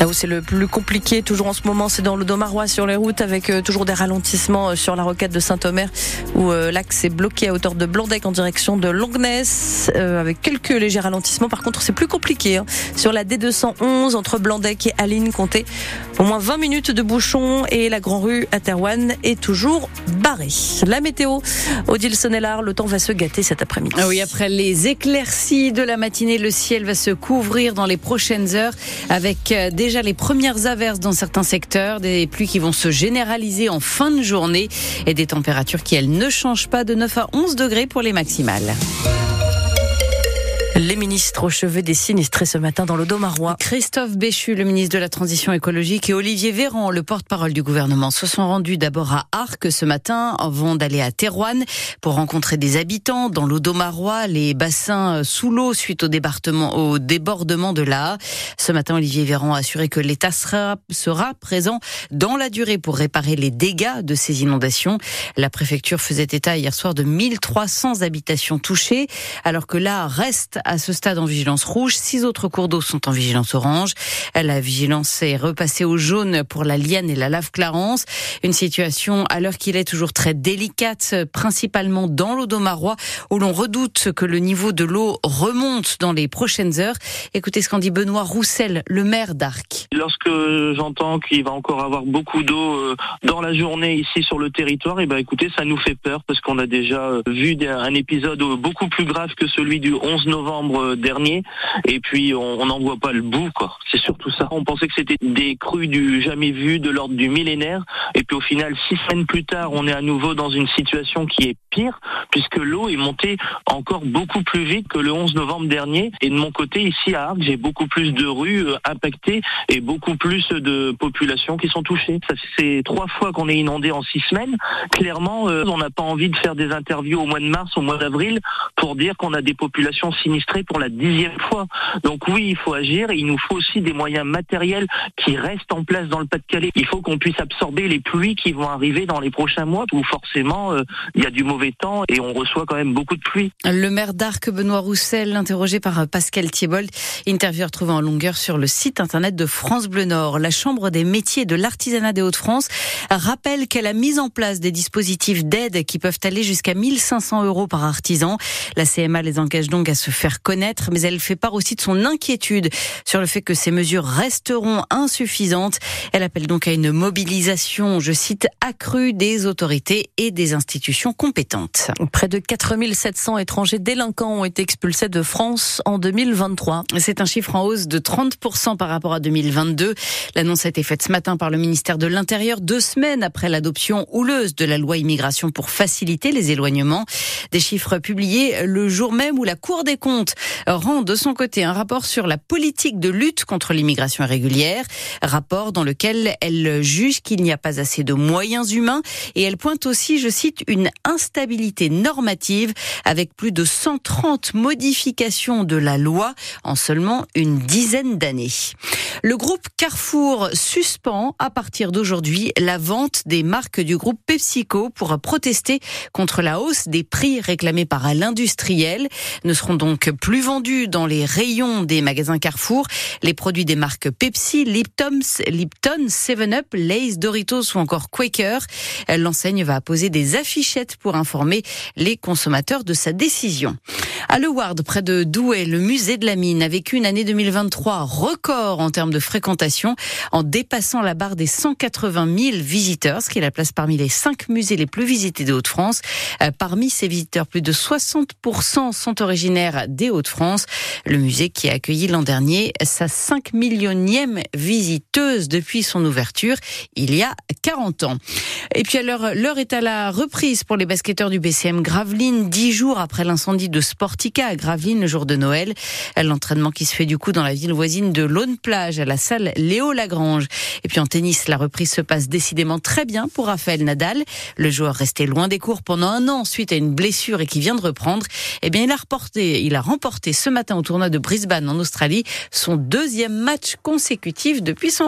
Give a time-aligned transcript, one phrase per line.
[0.00, 2.86] Là où c'est le plus compliqué, toujours en ce moment, c'est dans le Domarois sur
[2.86, 5.88] les routes, avec euh, toujours des ralentissements euh, sur la roquette de Saint-Omer,
[6.36, 10.68] où euh, l'axe est bloqué à hauteur de Blandec en direction de Longness, avec quelques
[10.68, 11.48] légers ralentissements.
[11.48, 12.58] Par contre, c'est plus compliqué.
[12.58, 12.66] Hein.
[12.94, 15.64] Sur la D211, entre Blandec et Aline, comptez
[16.20, 20.48] au moins 20 minutes de bouchon et la Grand Rue à Terouane est toujours barrée.
[20.86, 21.40] La météo,
[21.88, 23.96] Odile Sonnellard, le temps va se gâter cet après-midi.
[23.98, 27.96] Ah oui, après les éclaircies de la matinée, le ciel va se couvrir dans les
[27.96, 28.74] prochaines heures
[29.08, 33.70] avec des déjà les premières averses dans certains secteurs, des pluies qui vont se généraliser
[33.70, 34.68] en fin de journée
[35.06, 38.12] et des températures qui, elles, ne changent pas de 9 à 11 degrés pour les
[38.12, 38.74] maximales.
[40.78, 43.56] Les ministres au chevet des sinistrés ce matin dans le Domarois.
[43.58, 48.12] Christophe Béchu, le ministre de la Transition écologique, et Olivier Véran, le porte-parole du gouvernement,
[48.12, 51.64] se sont rendus d'abord à Arc ce matin, avant d'aller à Terouane
[52.00, 58.16] pour rencontrer des habitants dans l'Audomarois, les bassins sous l'eau suite au, débordement de l'A.
[58.56, 61.80] Ce matin, Olivier Véran a assuré que l'État sera, sera présent
[62.12, 64.98] dans la durée pour réparer les dégâts de ces inondations.
[65.36, 69.08] La préfecture faisait état hier soir de 1300 habitations touchées,
[69.42, 71.96] alors que là reste à ce stade en vigilance rouge.
[71.96, 73.92] Six autres cours d'eau sont en vigilance orange.
[74.34, 78.04] La vigilance est repassée au jaune pour la Liane et la Lave Clarence.
[78.44, 82.96] Une situation à l'heure qu'il est toujours très délicate, principalement dans l'eau d'Omarois,
[83.30, 86.96] où l'on redoute que le niveau de l'eau remonte dans les prochaines heures.
[87.32, 89.88] Écoutez ce qu'en dit Benoît Roussel, le maire d'Arc.
[89.92, 90.30] Lorsque
[90.76, 95.00] j'entends qu'il va encore avoir beaucoup d'eau euh, dans la journée ici sur le territoire,
[95.00, 97.94] et eh ben écoutez, ça nous fait peur parce qu'on a déjà euh, vu un
[97.94, 100.57] épisode beaucoup plus grave que celui du 11 novembre
[100.96, 101.42] dernier.
[101.86, 103.76] Et puis on n'en voit pas le bout, quoi.
[103.90, 104.48] C'est surtout ça.
[104.50, 107.84] On pensait que c'était des crues du jamais vu, de l'ordre du millénaire.
[108.14, 111.26] Et puis au final, six semaines plus tard, on est à nouveau dans une situation
[111.26, 113.36] qui est pire, puisque l'eau est montée
[113.66, 116.12] encore beaucoup plus vite que le 11 novembre dernier.
[116.20, 119.80] Et de mon côté, ici à Arc, j'ai beaucoup plus de rues euh, impactées et
[119.80, 122.20] beaucoup plus de populations qui sont touchées.
[122.58, 124.56] C'est trois fois qu'on est inondé en six semaines.
[124.90, 127.82] Clairement, euh, on n'a pas envie de faire des interviews au mois de mars, au
[127.82, 128.40] mois d'avril,
[128.76, 131.66] pour dire qu'on a des populations sinistrées pour la dixième fois.
[132.02, 133.10] Donc oui, il faut agir.
[133.10, 134.86] il nous faut aussi des moyens matériels
[135.16, 136.70] qui restent en place dans le Pas-de-Calais.
[136.74, 140.02] Il faut qu'on puisse absorber les pluies qui vont arriver dans les prochains mois où
[140.04, 140.82] forcément euh,
[141.14, 141.57] il y a du mauvais
[143.64, 146.88] Le maire d'Arc, Benoît Roussel, interrogé par Pascal Thiebold,
[147.26, 150.38] interview retrouvée en longueur sur le site internet de France Bleu Nord.
[150.38, 152.68] La Chambre des métiers de l'artisanat des Hauts-de-France
[153.10, 157.66] rappelle qu'elle a mis en place des dispositifs d'aide qui peuvent aller jusqu'à 1500 euros
[157.66, 158.38] par artisan.
[158.76, 161.80] La CMA les engage donc à se faire connaître, mais elle fait part aussi de
[161.80, 162.68] son inquiétude
[163.04, 165.80] sur le fait que ces mesures resteront insuffisantes.
[166.12, 171.47] Elle appelle donc à une mobilisation, je cite, accrue des autorités et des institutions compétentes.
[172.12, 176.84] Près de 4700 étrangers délinquants ont été expulsés de France en 2023.
[176.98, 179.94] C'est un chiffre en hausse de 30% par rapport à 2022.
[180.34, 184.06] L'annonce a été faite ce matin par le ministère de l'Intérieur, deux semaines après l'adoption
[184.10, 187.04] houleuse de la loi immigration pour faciliter les éloignements.
[187.50, 190.34] Des chiffres publiés le jour même où la Cour des comptes
[190.66, 194.84] rend de son côté un rapport sur la politique de lutte contre l'immigration irrégulière,
[195.22, 199.02] rapport dans lequel elle juge qu'il n'y a pas assez de moyens humains
[199.34, 202.72] et elle pointe aussi, je cite, une instabilité normative
[203.04, 208.52] avec plus de 130 modifications de la loi en seulement une dizaine d'années.
[209.22, 215.18] Le groupe Carrefour suspend à partir d'aujourd'hui la vente des marques du groupe PepsiCo pour
[215.20, 215.80] protester
[216.12, 219.08] contre la hausse des prix réclamés par l'industriel.
[219.44, 222.86] Ne seront donc plus vendus dans les rayons des magasins Carrefour.
[223.22, 228.60] Les produits des marques Pepsi, Lipton, Lipton 7-Up, Lay's, Doritos ou encore Quaker.
[229.16, 231.62] L'enseigne va poser des affichettes pour informer
[231.96, 233.76] les consommateurs de sa décision.
[234.28, 237.24] À Le Ward, près de Douai, le musée de la mine a vécu une année
[237.24, 239.96] 2023 record en termes de fréquentation
[240.32, 244.48] en dépassant la barre des 180 000 visiteurs, ce qui la place parmi les cinq
[244.48, 246.00] musées les plus visités de Haute-France.
[246.42, 247.17] Euh, parmi ces visiteurs,
[247.50, 250.66] plus de 60% sont originaires des Hauts-de-France.
[251.06, 256.56] Le musée qui a accueilli l'an dernier sa 5 millionième visiteuse depuis son ouverture
[256.96, 258.16] il y a 40 ans.
[258.74, 262.72] Et puis alors, l'heure est à la reprise pour les basketteurs du BCM Gravelines, dix
[262.72, 265.74] jours après l'incendie de Sportica à Gravelines le jour de Noël.
[266.16, 269.52] L'entraînement qui se fait du coup dans la ville voisine de Laune-Plage à la salle
[269.56, 270.46] Léo Lagrange.
[270.84, 274.24] Et puis en tennis, la reprise se passe décidément très bien pour Raphaël Nadal.
[274.56, 277.60] Le joueur resté loin des cours pendant un an suite à une blessure et qui
[277.60, 278.26] vient de reprendre.
[278.60, 278.96] Eh il a
[279.40, 284.62] il a remporté ce matin au tournoi de Brisbane en Australie son deuxième match consécutif
[284.62, 284.96] depuis son